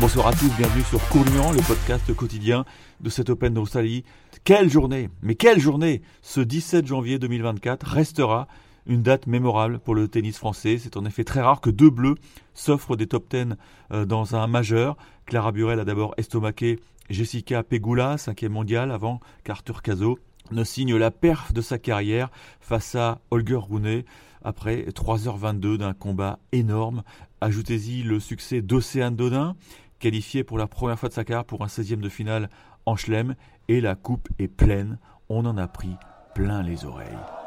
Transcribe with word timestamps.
Bonsoir 0.00 0.28
à 0.28 0.32
tous, 0.32 0.48
bienvenue 0.56 0.84
sur 0.84 1.00
Courluant, 1.08 1.50
le 1.50 1.60
podcast 1.66 2.14
quotidien 2.14 2.64
de 3.00 3.10
cette 3.10 3.30
Open 3.30 3.52
d'Australie. 3.52 4.04
Quelle 4.44 4.70
journée, 4.70 5.10
mais 5.22 5.34
quelle 5.34 5.58
journée 5.58 6.02
Ce 6.22 6.40
17 6.40 6.86
janvier 6.86 7.18
2024 7.18 7.84
restera 7.84 8.46
une 8.86 9.02
date 9.02 9.26
mémorable 9.26 9.80
pour 9.80 9.96
le 9.96 10.06
tennis 10.06 10.38
français. 10.38 10.78
C'est 10.78 10.96
en 10.96 11.04
effet 11.04 11.24
très 11.24 11.40
rare 11.40 11.60
que 11.60 11.70
deux 11.70 11.90
bleus 11.90 12.14
s'offrent 12.54 12.94
des 12.94 13.08
top 13.08 13.28
10 13.28 13.56
euh, 13.90 14.04
dans 14.04 14.36
un 14.36 14.46
majeur. 14.46 14.96
Clara 15.26 15.50
Burel 15.50 15.80
a 15.80 15.84
d'abord 15.84 16.14
estomaqué 16.16 16.78
Jessica 17.10 17.64
Pegula, 17.64 18.18
cinquième 18.18 18.52
mondiale, 18.52 18.92
avant 18.92 19.18
qu'Arthur 19.42 19.82
Cazot 19.82 20.20
ne 20.52 20.62
signe 20.62 20.96
la 20.96 21.10
perf 21.10 21.52
de 21.52 21.60
sa 21.60 21.78
carrière 21.78 22.30
face 22.60 22.94
à 22.94 23.20
Holger 23.32 23.58
Rune 23.68 24.04
après 24.42 24.86
3h22 24.94 25.76
d'un 25.76 25.92
combat 25.92 26.38
énorme. 26.52 27.02
Ajoutez-y 27.40 28.02
le 28.02 28.20
succès 28.20 28.62
d'Océane 28.62 29.16
Dodin, 29.16 29.56
qualifié 29.98 30.44
pour 30.44 30.58
la 30.58 30.66
première 30.66 30.98
fois 30.98 31.08
de 31.08 31.14
sa 31.14 31.24
carrière 31.24 31.44
pour 31.44 31.62
un 31.62 31.66
16e 31.66 32.00
de 32.00 32.08
finale 32.08 32.48
en 32.86 32.96
Chelem, 32.96 33.34
et 33.68 33.80
la 33.80 33.94
coupe 33.94 34.28
est 34.38 34.48
pleine. 34.48 34.98
On 35.28 35.44
en 35.44 35.58
a 35.58 35.68
pris 35.68 35.96
plein 36.34 36.62
les 36.62 36.84
oreilles. 36.84 37.37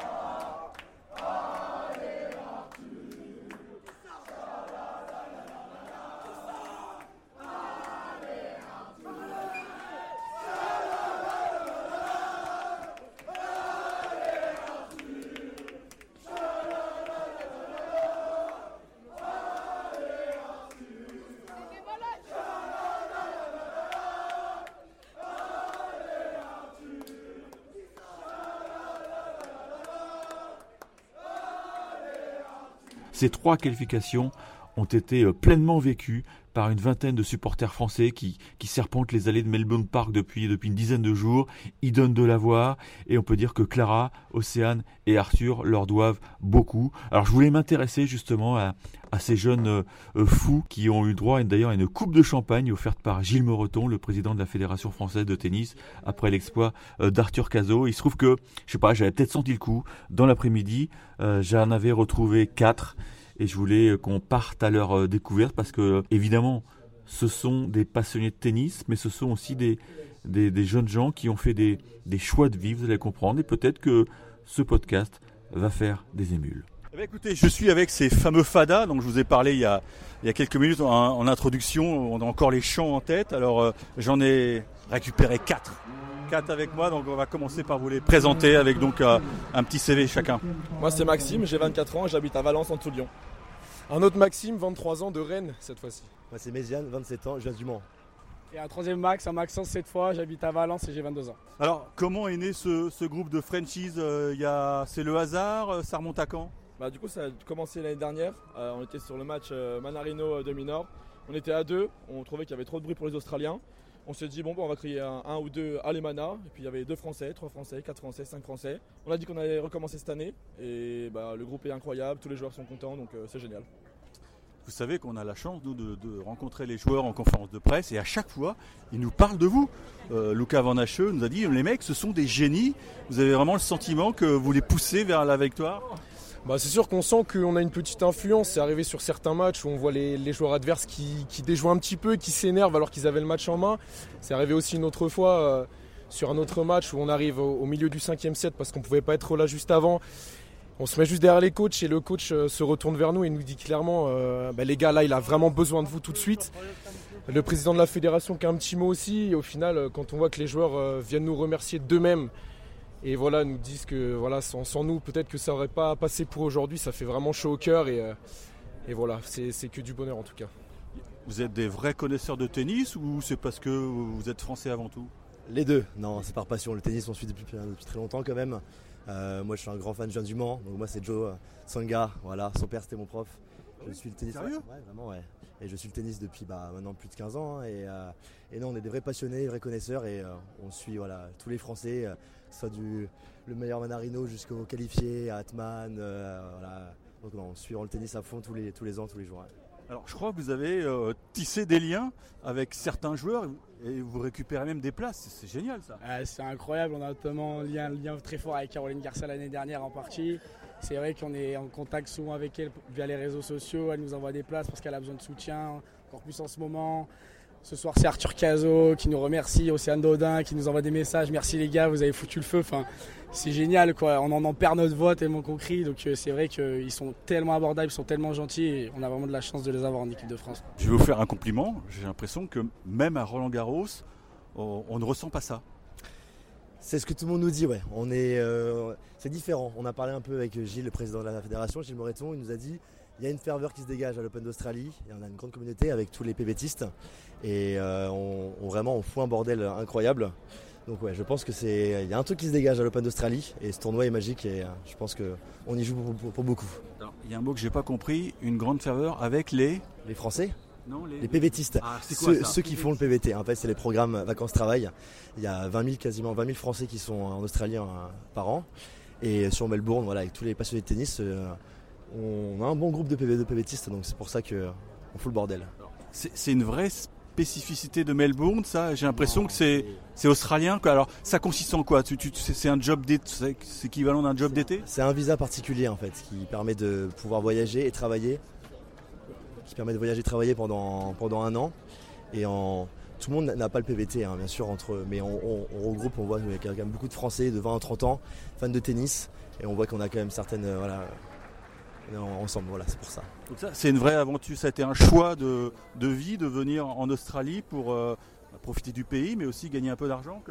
Ces 33.21 33.29
trois 33.29 33.55
qualifications 33.55 34.31
ont 34.77 34.85
été 34.85 35.21
euh, 35.21 35.31
pleinement 35.31 35.77
vécues 35.77 36.23
par 36.53 36.69
une 36.69 36.79
vingtaine 36.79 37.15
de 37.15 37.23
supporters 37.23 37.73
français 37.73 38.11
qui, 38.11 38.37
qui 38.59 38.67
serpentent 38.67 39.11
les 39.11 39.27
allées 39.27 39.43
de 39.43 39.49
Melbourne 39.49 39.87
Park 39.87 40.11
depuis, 40.11 40.47
depuis 40.47 40.69
une 40.69 40.75
dizaine 40.75 41.01
de 41.01 41.13
jours. 41.13 41.47
Ils 41.81 41.91
donnent 41.91 42.13
de 42.13 42.23
la 42.23 42.37
voix 42.37 42.77
et 43.07 43.17
on 43.17 43.23
peut 43.23 43.35
dire 43.35 43.53
que 43.53 43.63
Clara, 43.63 44.11
Océane 44.31 44.83
et 45.05 45.17
Arthur 45.17 45.63
leur 45.63 45.87
doivent 45.87 46.19
beaucoup. 46.41 46.91
Alors 47.11 47.25
je 47.25 47.31
voulais 47.31 47.49
m'intéresser 47.49 48.07
justement 48.07 48.57
à, 48.57 48.75
à 49.11 49.19
ces 49.19 49.35
jeunes 49.35 49.67
euh, 49.67 49.83
euh, 50.15 50.25
fous 50.25 50.63
qui 50.69 50.89
ont 50.89 51.07
eu 51.07 51.13
droit 51.13 51.41
d'ailleurs 51.43 51.71
à 51.71 51.73
une 51.73 51.87
coupe 51.87 52.13
de 52.13 52.21
champagne 52.21 52.71
offerte 52.71 53.01
par 53.01 53.23
Gilles 53.23 53.43
Moreton, 53.43 53.87
le 53.87 53.97
président 53.97 54.33
de 54.33 54.39
la 54.39 54.45
Fédération 54.45 54.91
française 54.91 55.25
de 55.25 55.35
tennis, 55.35 55.75
après 56.03 56.31
l'exploit 56.31 56.73
d'Arthur 56.99 57.49
Cazot. 57.49 57.87
Il 57.87 57.93
se 57.93 57.99
trouve 57.99 58.15
que, 58.15 58.35
je 58.65 58.73
sais 58.73 58.77
pas, 58.77 58.93
j'avais 58.93 59.11
peut-être 59.11 59.31
senti 59.31 59.51
le 59.51 59.57
coup. 59.57 59.83
Dans 60.09 60.25
l'après-midi, 60.25 60.89
j'en 61.19 61.71
avais 61.71 61.91
retrouvé 61.91 62.47
quatre 62.47 62.95
et 63.41 63.47
je 63.47 63.55
voulais 63.55 63.97
qu'on 63.97 64.19
parte 64.19 64.61
à 64.61 64.69
leur 64.69 65.07
découverte 65.07 65.55
parce 65.55 65.71
que 65.71 66.03
évidemment 66.11 66.63
ce 67.07 67.27
sont 67.27 67.63
des 67.63 67.85
passionnés 67.85 68.29
de 68.29 68.35
tennis 68.35 68.83
mais 68.87 68.95
ce 68.95 69.09
sont 69.09 69.31
aussi 69.31 69.55
des, 69.55 69.79
des, 70.25 70.63
jeunes 70.63 70.87
gens 70.87 71.11
qui 71.11 71.27
ont 71.27 71.35
fait 71.35 71.55
des, 71.55 71.79
des, 72.05 72.19
choix 72.19 72.49
de 72.49 72.57
vie, 72.57 72.75
vous 72.75 72.85
allez 72.85 72.99
comprendre 72.99 73.39
et 73.39 73.43
peut-être 73.43 73.79
que 73.79 74.05
ce 74.45 74.61
podcast 74.61 75.19
va 75.51 75.71
faire 75.71 76.05
des 76.13 76.35
émules. 76.35 76.63
Eh 76.93 76.97
bien, 76.97 77.05
écoutez, 77.05 77.35
je 77.35 77.47
suis 77.47 77.71
avec 77.71 77.89
ces 77.89 78.09
fameux 78.09 78.43
fadas 78.43 78.85
dont 78.85 78.99
je 79.01 79.05
vous 79.07 79.17
ai 79.17 79.23
parlé 79.23 79.53
il 79.53 79.59
y 79.59 79.65
a, 79.65 79.81
il 80.21 80.27
y 80.27 80.29
a 80.29 80.33
quelques 80.33 80.57
minutes 80.57 80.81
en, 80.81 81.25
introduction, 81.27 82.13
on 82.13 82.21
a 82.21 82.25
encore 82.25 82.51
les 82.51 82.61
chants 82.61 82.95
en 82.95 83.01
tête, 83.01 83.33
alors 83.33 83.73
j'en 83.97 84.21
ai 84.21 84.63
récupéré 84.91 85.39
quatre 85.39 85.73
avec 86.47 86.73
moi, 86.75 86.89
donc 86.89 87.05
on 87.07 87.15
va 87.15 87.25
commencer 87.25 87.63
par 87.63 87.77
vous 87.77 87.89
les 87.89 87.99
présenter 87.99 88.55
avec 88.55 88.79
donc 88.79 89.01
euh, 89.01 89.19
un 89.53 89.63
petit 89.63 89.79
CV 89.79 90.07
chacun. 90.07 90.39
Moi 90.79 90.89
c'est 90.89 91.03
Maxime, 91.03 91.45
j'ai 91.45 91.57
24 91.57 91.97
ans, 91.97 92.07
j'habite 92.07 92.35
à 92.35 92.41
Valence 92.41 92.71
en 92.71 92.77
Toulion. 92.77 93.07
Un 93.93 94.01
autre 94.03 94.15
Maxime, 94.17 94.55
23 94.55 95.03
ans, 95.03 95.11
de 95.11 95.19
Rennes 95.19 95.53
cette 95.59 95.77
fois-ci. 95.77 96.03
Moi 96.31 96.39
c'est 96.39 96.51
Méziane, 96.51 96.87
27 96.87 97.27
ans, 97.27 97.37
je 97.39 97.49
viens 97.49 97.51
du 97.51 97.65
Mans. 97.65 97.81
Et 98.53 98.57
un 98.57 98.69
troisième 98.69 99.01
Max, 99.01 99.27
un 99.27 99.33
Maxence 99.33 99.67
cette 99.67 99.87
fois, 99.89 100.13
j'habite 100.13 100.41
à 100.45 100.51
Valence 100.53 100.87
et 100.87 100.93
j'ai 100.93 101.01
22 101.01 101.27
ans. 101.27 101.35
Alors 101.59 101.91
comment 101.97 102.29
est 102.29 102.37
né 102.37 102.53
ce, 102.53 103.05
groupe 103.05 103.29
de 103.29 103.41
franchise 103.41 103.95
euh, 103.97 104.85
C'est 104.87 105.03
le 105.03 105.17
hasard 105.17 105.69
euh, 105.71 105.81
Ça 105.83 105.97
remonte 105.97 106.19
à 106.19 106.25
quand? 106.25 106.49
Bah, 106.79 106.89
Du 106.89 106.99
coup 106.99 107.09
ça 107.09 107.25
a 107.25 107.29
commencé 107.45 107.81
l'année 107.81 107.97
dernière, 107.97 108.33
on 108.55 108.81
était 108.81 108.99
sur 108.99 109.17
le 109.17 109.25
match 109.25 109.51
Manarino 109.51 110.41
de 110.41 110.53
Minor. 110.53 110.87
On 111.27 111.33
était 111.33 111.51
à 111.51 111.65
deux, 111.65 111.89
on 112.07 112.23
trouvait 112.23 112.45
qu'il 112.45 112.51
y 112.51 112.55
avait 112.55 112.63
trop 112.63 112.79
de 112.79 112.85
bruit 112.85 112.95
pour 112.95 113.07
les 113.07 113.15
Australiens. 113.15 113.59
On 114.07 114.13
s'est 114.13 114.27
dit, 114.27 114.41
bon, 114.41 114.55
on 114.57 114.67
va 114.67 114.75
créer 114.75 114.99
un, 114.99 115.37
ou 115.37 115.49
deux 115.49 115.79
Alemana. 115.83 116.31
Et 116.45 116.49
puis 116.49 116.63
il 116.63 116.65
y 116.65 116.67
avait 116.67 116.85
deux 116.85 116.95
Français, 116.95 117.33
trois 117.33 117.49
Français, 117.49 117.81
quatre 117.81 117.99
Français, 117.99 118.25
cinq 118.25 118.41
Français. 118.41 118.79
On 119.05 119.11
a 119.11 119.17
dit 119.17 119.25
qu'on 119.25 119.37
allait 119.37 119.59
recommencer 119.59 119.97
cette 119.97 120.09
année. 120.09 120.33
Et 120.59 121.09
bah, 121.11 121.35
le 121.37 121.45
groupe 121.45 121.65
est 121.65 121.71
incroyable, 121.71 122.19
tous 122.19 122.29
les 122.29 122.35
joueurs 122.35 122.53
sont 122.53 122.63
contents, 122.63 122.97
donc 122.97 123.09
euh, 123.13 123.25
c'est 123.27 123.39
génial. 123.39 123.63
Vous 124.65 124.71
savez 124.71 124.99
qu'on 124.99 125.17
a 125.17 125.23
la 125.23 125.35
chance, 125.35 125.61
nous, 125.65 125.73
de, 125.73 125.97
rencontrer 126.23 126.65
les 126.65 126.77
joueurs 126.77 127.05
en 127.05 127.13
conférence 127.13 127.49
de 127.51 127.59
presse. 127.59 127.91
Et 127.91 127.97
à 127.97 128.03
chaque 128.03 128.29
fois, 128.29 128.55
ils 128.93 128.99
nous 128.99 129.11
parlent 129.11 129.37
de 129.37 129.47
vous. 129.47 129.69
Euh, 130.11 130.33
Lucas 130.33 130.61
Van 130.61 130.77
Hacheux 130.77 131.11
nous 131.11 131.23
a 131.23 131.29
dit, 131.29 131.47
les 131.47 131.63
mecs, 131.63 131.83
ce 131.83 131.93
sont 131.93 132.11
des 132.11 132.27
génies. 132.27 132.75
Vous 133.09 133.19
avez 133.19 133.33
vraiment 133.33 133.53
le 133.53 133.59
sentiment 133.59 134.11
que 134.11 134.25
vous 134.25 134.51
les 134.51 134.61
poussez 134.61 135.03
vers 135.03 135.25
la 135.25 135.35
victoire? 135.37 135.81
Bah, 136.45 136.57
c'est 136.57 136.69
sûr 136.69 136.87
qu'on 136.87 137.03
sent 137.03 137.23
qu'on 137.31 137.55
a 137.55 137.61
une 137.61 137.69
petite 137.69 138.01
influence. 138.01 138.49
C'est 138.49 138.59
arrivé 138.59 138.83
sur 138.83 139.01
certains 139.01 139.35
matchs 139.35 139.63
où 139.63 139.69
on 139.69 139.77
voit 139.77 139.91
les, 139.91 140.33
joueurs 140.33 140.53
adverses 140.53 140.85
qui, 140.85 141.25
déjouent 141.45 141.69
un 141.69 141.77
petit 141.77 141.97
peu, 141.97 142.15
qui 142.15 142.31
s'énervent 142.31 142.75
alors 142.75 142.89
qu'ils 142.89 143.07
avaient 143.07 143.19
le 143.19 143.27
match 143.27 143.47
en 143.47 143.57
main. 143.57 143.77
C'est 144.21 144.33
arrivé 144.33 144.53
aussi 144.53 144.75
une 144.75 144.83
autre 144.83 145.07
fois 145.07 145.39
euh, 145.39 145.65
sur 146.09 146.31
un 146.31 146.37
autre 146.37 146.63
match 146.63 146.93
où 146.93 146.99
on 146.99 147.09
arrive 147.09 147.39
au, 147.39 147.65
milieu 147.65 147.89
du 147.89 147.99
cinquième 147.99 148.35
set 148.35 148.55
parce 148.57 148.71
qu'on 148.71 148.79
ne 148.79 148.83
pouvait 148.83 149.01
pas 149.01 149.13
être 149.13 149.37
là 149.37 149.45
juste 149.45 149.69
avant. 149.69 150.01
On 150.79 150.85
se 150.85 150.99
met 150.99 151.05
juste 151.05 151.21
derrière 151.21 151.41
les 151.41 151.51
coachs 151.51 151.83
et 151.83 151.87
le 151.87 151.99
coach 151.99 152.31
euh, 152.31 152.47
se 152.47 152.63
retourne 152.63 152.97
vers 152.97 153.13
nous 153.13 153.23
et 153.23 153.29
nous 153.29 153.43
dit 153.43 153.55
clairement 153.55 154.05
euh, 154.07 154.51
bah, 154.51 154.63
les 154.63 154.77
gars 154.77 154.91
là 154.91 155.03
il 155.03 155.13
a 155.13 155.19
vraiment 155.19 155.51
besoin 155.51 155.83
de 155.83 155.87
vous 155.87 155.99
tout 155.99 156.11
de 156.11 156.17
suite. 156.17 156.51
Le 157.27 157.41
président 157.43 157.73
de 157.73 157.77
la 157.77 157.85
fédération 157.85 158.35
qui 158.35 158.45
a 158.47 158.49
un 158.49 158.55
petit 158.55 158.75
mot 158.75 158.87
aussi 158.87 159.29
et 159.29 159.35
au 159.35 159.43
final 159.43 159.89
quand 159.93 160.13
on 160.13 160.17
voit 160.17 160.29
que 160.29 160.39
les 160.39 160.47
joueurs 160.47 160.99
viennent 161.01 161.25
nous 161.25 161.35
remercier 161.35 161.77
d'eux-mêmes 161.77 162.29
et 163.03 163.15
voilà, 163.15 163.43
nous 163.43 163.57
disent 163.57 163.85
que 163.85 164.13
voilà, 164.13 164.41
sans, 164.41 164.83
nous, 164.83 164.99
peut-être 164.99 165.27
que 165.27 165.37
ça 165.37 165.51
n'aurait 165.51 165.67
pas 165.67 165.95
passé 165.95 166.25
pour 166.25 166.43
aujourd'hui. 166.43 166.77
Ça 166.77 166.91
fait 166.91 167.05
vraiment 167.05 167.33
chaud 167.33 167.53
au 167.53 167.57
cœur 167.57 167.87
et, 167.87 167.99
euh, 167.99 168.13
et 168.87 168.93
voilà, 168.93 169.19
c'est 169.23 169.69
que 169.69 169.81
du 169.81 169.93
bonheur 169.93 170.17
en 170.17 170.23
tout 170.23 170.35
cas. 170.35 170.47
Vous 171.27 171.41
êtes 171.41 171.53
des 171.53 171.67
vrais 171.67 171.93
connaisseurs 171.93 172.37
de 172.37 172.47
tennis 172.47 172.95
ou 172.95 173.21
c'est 173.21 173.37
parce 173.37 173.59
que 173.59 173.69
vous 173.69 174.29
êtes 174.29 174.41
français 174.41 174.69
avant 174.69 174.89
tout? 174.89 175.07
Les 175.49 175.65
deux, 175.65 175.85
non, 175.97 176.21
c'est 176.23 176.33
par 176.33 176.45
passion. 176.45 176.73
Le 176.73 176.81
tennis, 176.81 177.07
on 177.07 177.13
suit 177.13 177.27
depuis, 177.27 177.45
très 177.45 177.95
longtemps 177.95 178.23
quand 178.23 178.35
même. 178.35 178.59
Euh, 179.07 179.43
moi, 179.43 179.55
je 179.55 179.61
suis 179.61 179.69
un 179.69 179.77
grand 179.77 179.93
fan 179.93 180.07
de 180.07 180.11
Jean 180.11 180.21
Dumont. 180.21 180.61
Donc 180.65 180.77
moi, 180.77 180.87
c'est 180.87 181.03
Joe 181.03 181.33
Sanga. 181.65 182.11
Voilà, 182.23 182.51
son 182.57 182.67
père, 182.67 182.81
c'était 182.81 182.95
mon 182.95 183.05
prof. 183.05 183.27
Je 183.87 183.93
suis 183.93 184.09
le 184.09 184.15
tennis. 184.15 184.33
Sérieux? 184.33 184.57
Ouais, 184.69 184.79
vraiment, 184.85 185.07
ouais. 185.07 185.23
Et 185.59 185.67
je 185.67 185.75
suis 185.75 185.89
le 185.89 185.93
tennis 185.93 186.19
depuis 186.19 186.45
bah, 186.45 186.71
maintenant 186.73 186.93
plus 186.93 187.09
de 187.09 187.15
15 187.15 187.35
ans. 187.35 187.57
Hein, 187.57 187.63
et, 187.63 187.87
euh, 187.87 188.09
et 188.51 188.59
non, 188.59 188.69
on 188.69 188.75
est 188.75 188.81
des 188.81 188.89
vrais 188.89 189.01
passionnés, 189.01 189.41
des 189.41 189.47
vrais 189.47 189.59
connaisseurs. 189.59 190.05
Et 190.05 190.23
on 190.63 190.71
suit 190.71 190.97
voilà, 190.97 191.29
tous 191.37 191.49
les 191.49 191.57
Français 191.57 192.07
soit 192.51 192.69
du 192.69 193.07
le 193.47 193.55
meilleur 193.55 193.79
Manarino 193.79 194.25
jusqu'au 194.27 194.63
qualifié, 194.65 195.29
Atman. 195.29 195.97
Euh, 195.99 196.41
voilà. 196.59 196.93
Donc 197.23 197.33
on 197.35 197.55
suit 197.55 197.75
le 197.79 197.87
tennis 197.87 198.15
à 198.15 198.21
fond 198.21 198.41
tous 198.41 198.53
les, 198.53 198.71
tous 198.71 198.83
les 198.83 198.99
ans, 198.99 199.07
tous 199.07 199.19
les 199.19 199.25
jours. 199.25 199.45
Alors 199.91 200.07
je 200.07 200.15
crois 200.15 200.31
que 200.31 200.37
vous 200.37 200.49
avez 200.49 200.81
euh, 200.83 201.11
tissé 201.33 201.65
des 201.65 201.81
liens 201.81 202.13
avec 202.45 202.73
certains 202.73 203.17
joueurs 203.17 203.43
et 203.83 203.99
vous 203.99 204.19
récupérez 204.19 204.63
même 204.63 204.79
des 204.79 204.93
places. 204.93 205.27
C'est 205.29 205.49
génial 205.49 205.81
ça. 205.81 205.99
c'est 206.23 206.41
incroyable. 206.41 206.93
On 206.97 207.01
a 207.01 207.09
notamment 207.09 207.59
un 207.59 207.89
lien 207.89 208.15
très 208.23 208.37
fort 208.37 208.55
avec 208.55 208.69
Caroline 208.69 209.01
Garcia 209.01 209.27
l'année 209.27 209.49
dernière 209.49 209.83
en 209.83 209.89
partie. 209.89 210.39
C'est 210.79 210.95
vrai 210.95 211.13
qu'on 211.13 211.33
est 211.33 211.57
en 211.57 211.67
contact 211.67 212.07
souvent 212.07 212.31
avec 212.31 212.57
elle 212.57 212.71
via 212.95 213.05
les 213.05 213.17
réseaux 213.17 213.41
sociaux. 213.41 213.91
Elle 213.91 213.99
nous 213.99 214.13
envoie 214.13 214.31
des 214.31 214.43
places 214.43 214.67
parce 214.67 214.79
qu'elle 214.79 214.93
a 214.93 214.99
besoin 214.99 215.15
de 215.15 215.21
soutien, 215.21 215.81
encore 216.07 216.21
plus 216.21 216.39
en 216.39 216.47
ce 216.47 216.61
moment. 216.61 217.09
Ce 217.63 217.75
soir, 217.75 217.93
c'est 217.95 218.07
Arthur 218.07 218.33
Cazot 218.33 218.95
qui 218.95 219.07
nous 219.07 219.19
remercie, 219.19 219.69
Océane 219.69 220.01
Dodin 220.01 220.43
qui 220.43 220.55
nous 220.55 220.67
envoie 220.67 220.81
des 220.81 220.91
messages. 220.91 221.29
Merci 221.31 221.57
les 221.57 221.69
gars, 221.69 221.87
vous 221.87 222.01
avez 222.01 222.11
foutu 222.11 222.39
le 222.39 222.43
feu. 222.43 222.59
Enfin, 222.59 222.85
c'est 223.31 223.51
génial, 223.51 223.93
quoi. 223.93 224.19
On 224.19 224.31
en, 224.31 224.53
perd 224.53 224.77
notre 224.77 224.95
voix 224.95 225.15
tellement 225.15 225.41
qu'on 225.43 225.57
crie. 225.57 225.83
Donc, 225.83 226.05
euh, 226.07 226.15
c'est 226.15 226.31
vrai 226.31 226.47
qu'ils 226.47 226.91
sont 226.91 227.13
tellement 227.25 227.53
abordables, 227.53 227.89
ils 227.89 227.93
sont 227.93 228.03
tellement 228.03 228.33
gentils. 228.33 228.65
Et 228.65 228.91
on 228.97 229.03
a 229.03 229.09
vraiment 229.09 229.27
de 229.27 229.31
la 229.31 229.41
chance 229.41 229.63
de 229.63 229.71
les 229.71 229.85
avoir 229.85 230.01
en 230.01 230.09
équipe 230.09 230.27
de 230.27 230.35
France. 230.35 230.63
Je 230.77 230.85
vais 230.85 230.97
vous 230.97 231.03
faire 231.03 231.21
un 231.21 231.27
compliment. 231.27 231.81
J'ai 231.89 232.03
l'impression 232.03 232.47
que 232.47 232.65
même 232.85 233.15
à 233.15 233.23
Roland 233.23 233.49
Garros, 233.49 233.85
on, 234.55 234.97
ne 234.97 235.05
ressent 235.05 235.29
pas 235.29 235.41
ça. 235.41 235.61
C'est 236.79 236.97
ce 236.97 237.05
que 237.05 237.13
tout 237.13 237.25
le 237.25 237.31
monde 237.31 237.41
nous 237.41 237.51
dit, 237.51 237.67
ouais. 237.67 237.81
On 237.93 238.09
est, 238.09 238.39
euh, 238.39 238.95
c'est 239.17 239.29
différent. 239.29 239.71
On 239.77 239.85
a 239.85 239.93
parlé 239.93 240.13
un 240.13 240.21
peu 240.21 240.35
avec 240.35 240.59
Gilles, 240.65 240.85
le 240.85 240.91
président 240.91 241.19
de 241.19 241.25
la 241.25 241.41
fédération, 241.41 241.83
Gilles 241.83 241.95
Moreton. 241.95 242.33
Il 242.33 242.39
nous 242.39 242.51
a 242.51 242.57
dit 242.57 242.79
il 243.21 243.25
y 243.25 243.27
a 243.27 243.29
une 243.29 243.37
ferveur 243.37 243.71
qui 243.71 243.81
se 243.81 243.87
dégage 243.87 244.17
à 244.17 244.23
l'Open 244.23 244.43
d'Australie. 244.43 244.91
Et 245.07 245.13
on 245.13 245.21
a 245.23 245.27
une 245.27 245.35
grande 245.35 245.51
communauté 245.51 245.91
avec 245.91 246.09
tous 246.09 246.23
les 246.23 246.33
PVTistes. 246.33 246.85
Et 247.43 247.77
euh, 247.77 248.09
on, 248.09 248.67
vraiment 248.67 248.97
on 248.97 249.03
fout 249.03 249.23
un 249.23 249.27
bordel 249.27 249.61
incroyable. 249.61 250.31
Donc 250.87 251.03
ouais, 251.03 251.13
je 251.13 251.21
pense 251.21 251.43
que 251.43 251.51
c'est 251.51 252.03
il 252.03 252.09
y 252.09 252.13
a 252.15 252.17
un 252.17 252.23
truc 252.23 252.39
qui 252.39 252.47
se 252.47 252.51
dégage 252.51 252.79
à 252.79 252.83
l'Open 252.83 253.03
d'Australie 253.03 253.53
et 253.61 253.71
ce 253.71 253.79
tournoi 253.79 254.07
est 254.07 254.09
magique 254.09 254.47
et 254.47 254.63
euh, 254.63 254.67
je 254.87 254.95
pense 254.95 255.13
qu'on 255.13 255.77
y 255.77 255.83
joue 255.83 255.95
pour, 256.33 256.43
beaucoup. 256.43 256.65
il 257.23 257.31
y 257.31 257.35
a 257.35 257.37
un 257.37 257.41
mot 257.41 257.53
que 257.53 257.59
j'ai 257.59 257.69
pas 257.69 257.83
compris, 257.83 258.33
une 258.41 258.57
grande 258.57 258.81
ferveur 258.81 259.21
avec 259.21 259.51
les? 259.51 259.79
Les 260.07 260.15
Français? 260.15 260.49
Non, 260.87 261.05
les, 261.05 261.27
PVTistes. 261.27 261.79
Ah, 261.83 261.99
ceux, 262.01 262.43
ceux 262.43 262.63
qui 262.63 262.75
font 262.75 262.89
le 262.89 262.97
PVT. 262.97 263.35
En 263.35 263.43
fait, 263.43 263.53
c'est 263.53 263.67
les 263.67 263.75
programmes 263.75 264.23
vacances-travail. 264.23 264.89
Il 265.37 265.43
y 265.43 265.47
a 265.47 265.69
20 265.69 265.83
000, 265.83 265.95
quasiment 265.97 266.33
20 266.33 266.45
000 266.45 266.57
Français 266.57 266.87
qui 266.87 266.97
sont 266.97 267.21
en 267.21 267.39
Australie 267.41 267.77
par 268.33 268.49
an. 268.49 268.65
Et 269.21 269.51
sur 269.51 269.67
Melbourne, 269.67 270.03
voilà, 270.03 270.21
avec 270.21 270.33
tous 270.33 270.43
les 270.43 270.55
passionnés 270.55 270.81
de 270.81 270.87
tennis, 270.87 271.19
euh, 271.19 271.53
on 272.17 272.63
a 272.63 272.67
un 272.67 272.75
bon 272.75 272.89
groupe 272.89 273.07
de, 273.07 273.15
PV, 273.15 273.37
de 273.37 273.43
PVTistes, 273.43 273.89
donc 273.89 273.99
c'est 274.03 274.15
pour 274.15 274.29
ça 274.29 274.41
qu'on 274.41 274.73
fout 275.17 275.27
le 275.27 275.31
bordel. 275.31 275.67
C'est 276.11 276.51
une 276.51 276.63
vraie 276.63 276.89
spécificité 276.89 278.03
de 278.03 278.11
Melbourne, 278.11 278.65
ça? 278.65 278.93
J'ai 278.95 279.05
l'impression 279.05 279.45
que 279.45 279.53
c'est 279.53 279.85
australien. 280.25 280.79
Quoi. 280.79 280.91
Alors, 280.91 281.07
ça 281.23 281.39
consiste 281.39 281.73
en 281.73 281.83
quoi? 281.83 282.03
C'est 282.33 282.69
un 282.69 282.79
job 282.79 283.05
c'est 283.23 283.55
équivalent 283.85 284.21
d'un 284.21 284.35
job 284.35 284.51
d'été? 284.51 284.81
C'est 284.85 285.01
un 285.01 285.13
visa 285.13 285.37
particulier 285.37 285.87
en 285.87 285.95
fait, 285.95 286.11
qui 286.29 286.45
permet 286.49 286.75
de 286.75 287.09
pouvoir 287.17 287.41
voyager 287.41 287.87
et 287.87 287.91
travailler, 287.91 288.39
qui 289.65 289.75
permet 289.75 289.93
de 289.93 289.97
voyager 289.97 290.19
et 290.19 290.23
travailler 290.23 290.55
pendant, 290.55 291.13
pendant 291.17 291.43
un 291.43 291.55
an. 291.55 291.71
Et 292.33 292.45
en, 292.45 292.87
tout 293.21 293.29
le 293.29 293.35
monde 293.37 293.53
n'a 293.55 293.69
pas 293.69 293.79
le 293.79 293.85
PVT, 293.85 294.25
hein, 294.25 294.35
bien 294.35 294.47
sûr, 294.47 294.67
entre, 294.69 295.05
mais 295.09 295.21
on, 295.21 295.37
regroupe, 295.83 296.17
on 296.17 296.25
voit 296.25 296.39
qu'il 296.39 296.51
y 296.51 296.55
a 296.55 296.57
quand 296.57 296.75
même 296.75 296.89
beaucoup 296.89 297.07
de 297.07 297.13
Français 297.13 297.51
de 297.51 297.59
20 297.59 297.75
à 297.75 297.79
30 297.79 298.03
ans, 298.03 298.19
fans 298.59 298.67
de 298.67 298.79
tennis, 298.79 299.29
et 299.61 299.65
on 299.65 299.73
voit 299.73 299.85
qu'on 299.85 300.01
a 300.01 300.09
quand 300.09 300.17
même 300.17 300.31
certaines, 300.31 300.65
euh, 300.65 300.77
voilà, 300.77 301.05
ensemble, 302.41 302.67
voilà, 302.69 302.85
c'est 302.87 302.99
pour 302.99 303.09
ça. 303.09 303.21
c'est 303.73 303.89
une 303.89 303.97
vraie 303.97 304.15
aventure, 304.15 304.57
ça 304.57 304.67
a 304.67 304.69
été 304.69 304.83
un 304.83 304.93
choix 304.93 305.35
de, 305.35 305.71
vie 305.99 306.37
de 306.37 306.47
venir 306.47 306.87
en 306.87 307.09
Australie 307.09 307.61
pour 307.61 307.93
euh, 307.93 308.15
profiter 308.59 308.91
du 308.91 309.03
pays, 309.03 309.35
mais 309.35 309.45
aussi 309.45 309.69
gagner 309.69 309.89
un 309.89 309.95
peu 309.95 310.07
d'argent. 310.07 310.41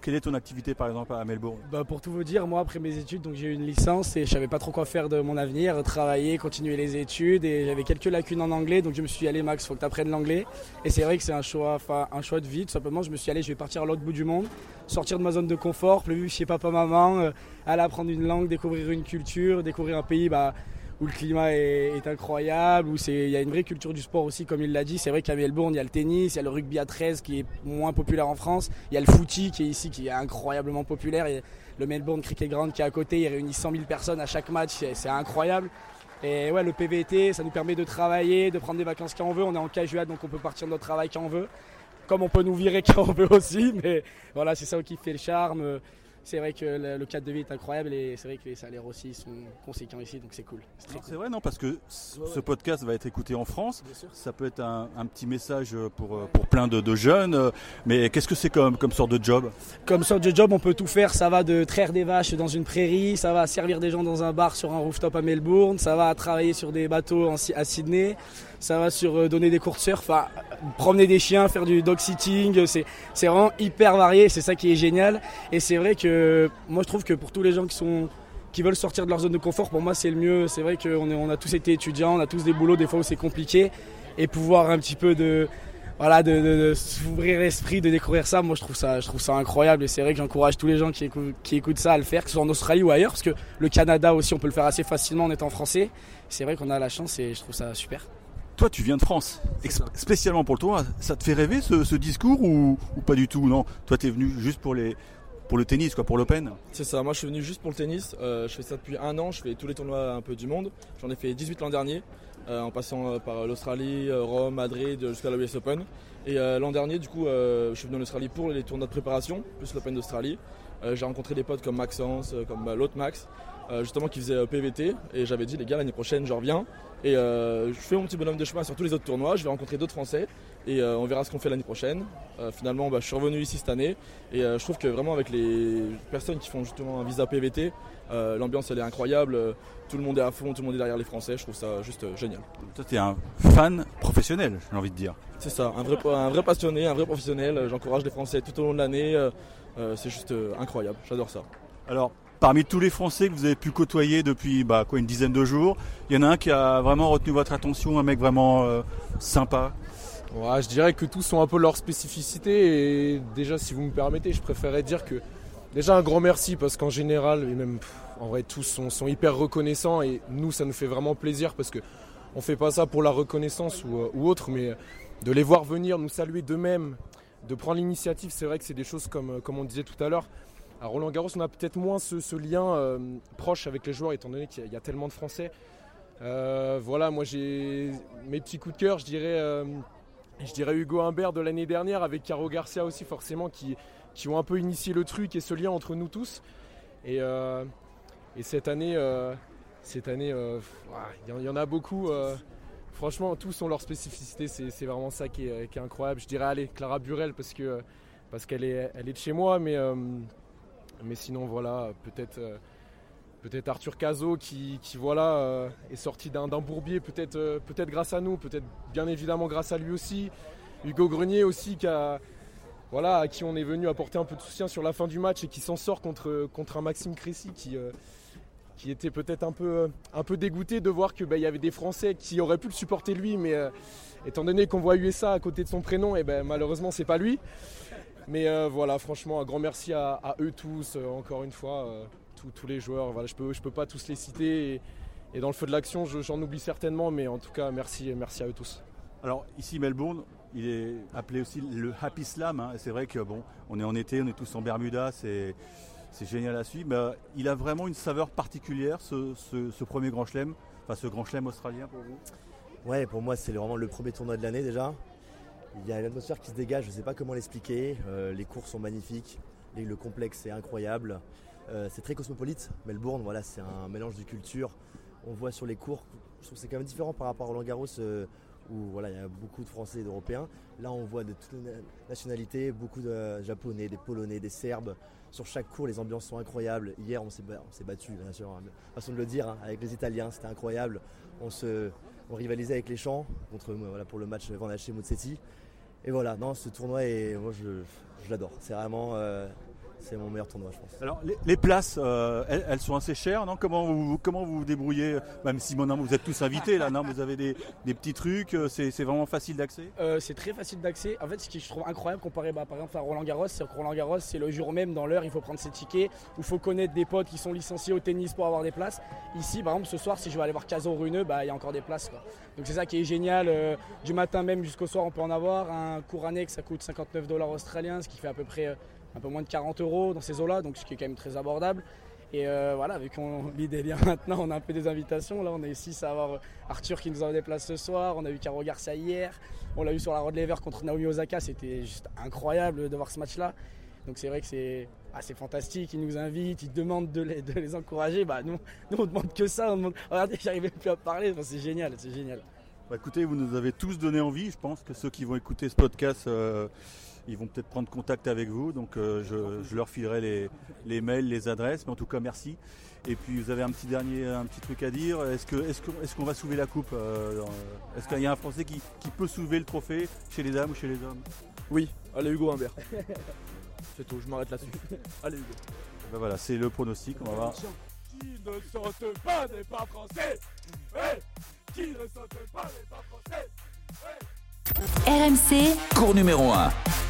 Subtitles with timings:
[0.00, 1.58] quelle est ton activité par exemple à Melbourne?
[1.70, 4.26] Bah, Pour tout vous dire, moi après mes études, donc j'ai eu une licence et
[4.26, 7.84] je savais pas trop quoi faire de mon avenir, travailler, continuer les études et j'avais
[7.84, 10.10] quelques lacunes en anglais, donc je me suis dit allez Max, faut que tu apprennes
[10.10, 10.46] l'anglais.
[10.84, 11.78] Et c'est vrai que c'est un choix,
[12.12, 13.02] un choix de vie, tout simplement.
[13.02, 14.46] Je me suis allez, je vais partir à l'autre bout du monde,
[14.86, 17.30] sortir de ma zone de confort, plus chez papa maman, euh,
[17.66, 20.28] aller apprendre une langue, découvrir une culture, découvrir un pays.
[20.28, 20.54] Bah,
[21.00, 24.46] où le climat est, incroyable, où il y a une vraie culture du sport aussi,
[24.46, 24.98] comme il l'a dit.
[24.98, 26.86] C'est vrai qu'à Melbourne, il y a le tennis, il y a le rugby à
[26.86, 29.90] 13 qui est moins populaire en France, il y a le footy qui est ici,
[29.90, 31.42] qui est incroyablement populaire, et
[31.78, 34.48] le Melbourne Cricket Ground qui est à côté, il réunit 100 000 personnes à chaque
[34.48, 35.68] match, c'est incroyable.
[36.22, 39.34] Et ouais, le PVT, ça nous permet de travailler, de prendre des vacances quand on
[39.34, 39.44] veut.
[39.44, 41.46] On est en casual, donc on peut partir de notre travail quand on veut.
[42.06, 44.02] Comme on peut nous virer quand on veut aussi, mais
[44.34, 45.80] voilà, c'est ça qui fait le charme
[46.26, 48.84] c'est vrai que le, cadre de vie est incroyable et c'est vrai que les salaires
[48.84, 49.30] aussi sont
[49.64, 50.58] conséquents ici, donc c'est cool.
[51.02, 53.84] C'est vrai, non, parce que ce podcast va être écouté en France.
[54.12, 57.52] Ça peut être un, petit message pour, pour plein de, jeunes.
[57.84, 59.52] Mais qu'est-ce que c'est comme, comme sorte de job?
[59.86, 61.14] Comme sorte de job, on peut tout faire.
[61.14, 64.24] Ça va de traire des vaches dans une prairie, ça va servir des gens dans
[64.24, 68.16] un bar sur un rooftop à Melbourne, ça va travailler sur des bateaux à Sydney
[68.60, 70.10] ça va sur euh, donner des cours de surf,
[70.76, 72.84] promener des chiens, faire du dog sitting, c'est
[73.26, 75.20] vraiment hyper varié, c'est ça qui est génial.
[75.52, 76.08] Et c'est vrai que
[76.68, 78.08] moi je trouve que pour tous les gens qui sont
[78.52, 80.48] qui veulent sortir de leur zone de confort, pour moi c'est le mieux.
[80.48, 83.00] C'est vrai qu'on on a tous été étudiants, on a tous des boulots des fois
[83.00, 83.70] où c'est compliqué,
[84.16, 85.46] et pouvoir un petit peu de
[85.98, 89.84] voilà, de, s'ouvrir l'esprit, de découvrir ça, moi je trouve ça, je trouve ça incroyable
[89.84, 92.04] et c'est vrai que j'encourage tous les gens qui écoutent, qui écoutent ça à le
[92.04, 94.46] faire, que ce soit en Australie ou ailleurs, parce que le Canada aussi on peut
[94.46, 95.90] le faire assez facilement en étant français.
[96.28, 98.06] C'est vrai qu'on a la chance et je trouve ça super.
[98.56, 99.42] Toi, tu viens de France,
[99.92, 100.82] spécialement pour tournoi.
[100.98, 104.32] Ça te fait rêver ce, discours ou, pas du tout Non, toi, tu es venu
[104.38, 104.96] juste pour les,
[105.48, 107.76] pour le tennis, quoi, pour l'Open C'est ça, moi je suis venu juste pour le
[107.76, 108.16] tennis.
[108.20, 110.46] Euh, je fais ça depuis un an, je fais tous les tournois un peu du
[110.46, 110.70] monde.
[111.00, 112.02] J'en ai fait 18 l'an dernier,
[112.48, 115.84] euh, en passant euh, par l'Australie, Rome, Madrid, jusqu'à la US Open.
[116.26, 119.44] Et l'an dernier, du coup, je suis venu en Australie pour les tournois de préparation,
[119.60, 120.38] plus l'Open d'Australie.
[120.82, 123.28] J'ai rencontré des potes comme Maxence, comme l'autre Max,
[123.82, 124.96] justement qui faisait PVT.
[125.14, 126.66] Et j'avais dit, les gars, l'année prochaine, je reviens.
[127.04, 129.36] Et je fais mon petit bonhomme de chemin sur tous les autres tournois.
[129.36, 130.26] Je vais rencontrer d'autres Français
[130.66, 132.04] et euh, on verra ce qu'on fait l'année prochaine.
[132.40, 133.96] Euh, finalement, bah, je suis revenu ici cette année
[134.32, 137.72] et je trouve que vraiment avec les personnes qui font justement un visa PVT,
[138.10, 139.54] l'ambiance elle est incroyable.
[139.88, 141.36] tout le monde est à fond, tout le monde est derrière les Français.
[141.36, 142.40] Je trouve ça juste génial.
[142.74, 145.14] Toi, tu es un fan professionnel, j'ai envie de dire.
[145.38, 147.68] C'est ça, un vrai, un vrai passionné, un vrai professionnel.
[147.68, 149.28] J'encourage les Français tout au long de l'année.
[149.94, 150.96] c'est juste incroyable.
[151.08, 151.42] J'adore ça.
[151.88, 152.10] Alors,
[152.40, 155.44] Parmi tous les Français que vous avez pu côtoyer depuis bah, quoi, une dizaine de
[155.44, 155.76] jours,
[156.10, 158.82] il y en a un qui a vraiment retenu votre attention, un mec vraiment euh,
[159.18, 159.72] sympa
[160.34, 164.32] Je dirais que tous sont un peu leur spécificité et déjà si vous me permettez,
[164.32, 165.20] je préférerais dire que
[165.74, 167.78] déjà un grand merci parce qu'en général, et même
[168.20, 171.78] en vrai tous sont, hyper reconnaissants et nous ça nous fait vraiment plaisir parce que
[172.34, 174.74] on fait pas ça pour la reconnaissance ou, euh, autre, mais
[175.22, 176.96] de les voir venir nous saluer d'eux-mêmes,
[177.48, 180.02] de prendre l'initiative, c'est vrai que c'est des choses comme, euh, comme on disait tout
[180.04, 180.26] à l'heure
[180.80, 182.98] à Roland Garros, on a peut-être moins ce, lien euh,
[183.36, 185.50] proche avec les joueurs, étant donné qu'il y, a tellement de Français.
[186.22, 187.90] Euh, voilà, moi j'ai
[188.28, 189.64] mes petits coups de cœur, je dirais, euh,
[190.44, 193.76] je dirais Hugo Humbert de l'année dernière, avec Caro Garcia aussi forcément, qui,
[194.14, 196.42] qui ont un peu initié le truc et ce lien entre nous tous.
[197.04, 197.20] Et,
[198.42, 198.96] cette année,
[199.82, 200.34] cette année,
[201.28, 202.10] il y, en a beaucoup.
[202.92, 206.20] franchement, tous ont leur spécificité, c'est vraiment ça qui est, incroyable.
[206.20, 207.54] Je dirais, allez, Clara Burel, parce
[208.30, 209.76] parce qu'elle est, elle est de chez moi, mais
[211.04, 212.56] mais sinon, voilà, peut-être euh,
[213.48, 218.20] peut-être Arthur Cazot qui, voilà, euh, est sorti d'un bourbier, peut-être euh, peut-être grâce à
[218.20, 220.30] nous, peut-être bien évidemment grâce à lui aussi.
[220.84, 221.86] Hugo Grenier aussi qui
[222.92, 225.18] voilà, à qui on est venu apporter un peu de soutien sur la fin du
[225.18, 227.76] match et qui s'en sort contre, un Maxime Crécy qui,
[228.76, 232.40] qui était peut-être un peu, dégoûté de voir qu'il bah, y avait des Français qui
[232.40, 233.54] auraient pu le supporter lui, mais
[234.24, 237.18] étant donné qu'on voit USA à côté de son prénom, et ben, malheureusement c'est pas
[237.18, 237.40] lui.
[238.28, 242.08] Mais euh, voilà, franchement, un grand merci à, eux tous, euh, encore une fois,
[242.50, 243.12] tous les joueurs.
[243.12, 244.80] Voilà, je ne peux, je peux pas tous les citer.
[245.34, 248.42] Et, dans le feu de l'action, j'en oublie certainement, mais en tout cas, merci, merci
[248.42, 248.82] à eux tous.
[249.22, 250.22] Alors ici Melbourne,
[250.54, 252.60] il est appelé aussi le Happy Slam.
[252.60, 252.72] hein.
[252.76, 255.54] C'est vrai que bon, on est en été, on est tous en Bermuda, c'est
[256.12, 256.88] c'est génial à suivre.
[256.88, 260.94] Mais euh, il a vraiment une saveur particulière ce, ce- ce premier Grand Chelem, enfin
[260.94, 262.16] ce Grand Chelem australien pour vous?
[262.90, 264.94] Ouais, pour moi, c'est vraiment le premier tournoi de l'année déjà.
[265.82, 267.98] Il y a une atmosphère qui se dégage, je ne sais pas comment l'expliquer.
[268.06, 269.38] Euh, les cours sont magnifiques,
[269.76, 271.20] le complexe est incroyable.
[271.68, 272.70] Euh, c'est très cosmopolite.
[272.86, 274.70] Melbourne, voilà, c'est un mélange de cultures.
[275.26, 276.04] On voit sur les cours,
[276.40, 278.26] je trouve que c'est quand même différent par rapport à Roland Garros euh,
[278.70, 280.48] où voilà, il y a beaucoup de Français et d'Européens.
[280.80, 284.94] Là, on voit de toutes les na- nationalités, beaucoup de Japonais, des Polonais, des Serbes.
[285.32, 286.94] Sur chaque cours, les ambiances sont incroyables.
[287.04, 287.42] Hier, on s'est
[287.84, 288.62] battu, bien sûr, hein,
[288.94, 291.00] façon de le dire, hein, avec les Italiens, c'était incroyable.
[291.40, 291.90] On, se,
[292.30, 295.38] on rivalisait avec les champs contre, voilà, pour le match Van Haché Muzzetti.
[296.04, 297.00] Et voilà, non, ce tournoi,
[297.40, 297.82] moi, je,
[298.24, 298.52] je l'adore.
[298.60, 299.48] C'est vraiment euh,
[300.08, 300.90] c'est mon meilleur tournoi, je pense.
[301.02, 303.56] Alors les, les places, euh, elles, elles sont assez chères, non?
[303.56, 305.18] Comment vous, comment vous vous débrouillez?
[305.44, 308.54] Même si maintenant vous êtes tous invités là, non Vous avez des, des petits trucs,
[308.54, 309.84] euh, c'est c'est vraiment facile d'accès?
[310.00, 311.16] Euh, c'est très facile d'accès.
[311.20, 313.66] En fait, ce que je trouve incroyable comparé bah, par exemple à Roland Garros, c'est
[313.66, 316.40] que Roland Garros, c'est le jour même, dans l'heure, il faut prendre ses tickets, où
[316.40, 319.00] il faut connaître des potes qui sont licenciés au tennis pour avoir des places.
[319.36, 321.50] Ici, par exemple, ce soir, si je veux aller voir Caso Runeux, bah, il y
[321.50, 322.08] a encore des places.
[322.08, 322.22] quoi.
[322.56, 323.48] Donc c'est ça qui est génial.
[323.48, 325.70] euh, du matin même jusqu'au soir, on peut en avoir.
[325.70, 328.74] Un cours annexe, ça coûte 59 dollars australiens, ce qui fait à peu près euh,
[329.16, 331.14] un peu moins de 40 euros dans ces eaux-là, donc ce qui est quand même
[331.14, 331.82] très abordable.
[332.32, 335.42] Et euh, voilà, vu qu'on liens maintenant, on a un peu des invitations.
[335.42, 338.16] Là, on est 6 à avoir Arthur qui nous envoie des places ce soir.
[338.16, 339.38] On a eu Caro Garcia hier.
[339.76, 341.40] On l'a eu sur la Rod Lever contre Naomi Osaka.
[341.40, 343.54] C'était juste incroyable de voir ce match-là.
[344.06, 345.92] Donc c'est vrai que c'est assez fantastique.
[345.94, 348.24] Ils nous invitent, ils demandent de les, encourager.
[348.24, 348.58] Bah, nous,
[348.90, 349.72] nous, on demande que ça.
[349.72, 349.94] On demande...
[350.10, 351.32] Regardez, j'arrivais plus à parler.
[351.42, 352.40] C'est génial, c'est génial.
[352.88, 354.52] Bah, écoutez, vous nous avez tous donné envie.
[354.52, 356.68] Je pense que ceux qui vont écouter ce podcast, euh,
[357.26, 358.70] ils vont peut-être prendre contact avec vous.
[358.70, 360.50] Donc euh, je, je leur filerai les,
[360.84, 361.84] les mails, les adresses.
[361.84, 362.56] Mais en tout cas, merci.
[363.08, 365.20] Et puis vous avez un petit dernier, un petit truc à dire.
[365.24, 367.42] Est-ce que, est-ce qu'on, va soulever la coupe euh,
[367.98, 370.70] Est-ce qu'il y a un Français qui, qui peut soulever le trophée chez les dames
[370.70, 371.20] ou chez les hommes?
[371.72, 372.70] Oui, allez Hugo Humbert.
[373.96, 374.70] C'est tout, je m'arrête là-dessus.
[375.24, 375.54] Allez Hugo.
[376.12, 377.16] Ben voilà, c'est le pronostic.
[377.20, 377.54] On va voir.
[377.54, 380.38] Qui ne saute pas n'est pas français?
[385.06, 387.05] RMC, Cours numéro 1.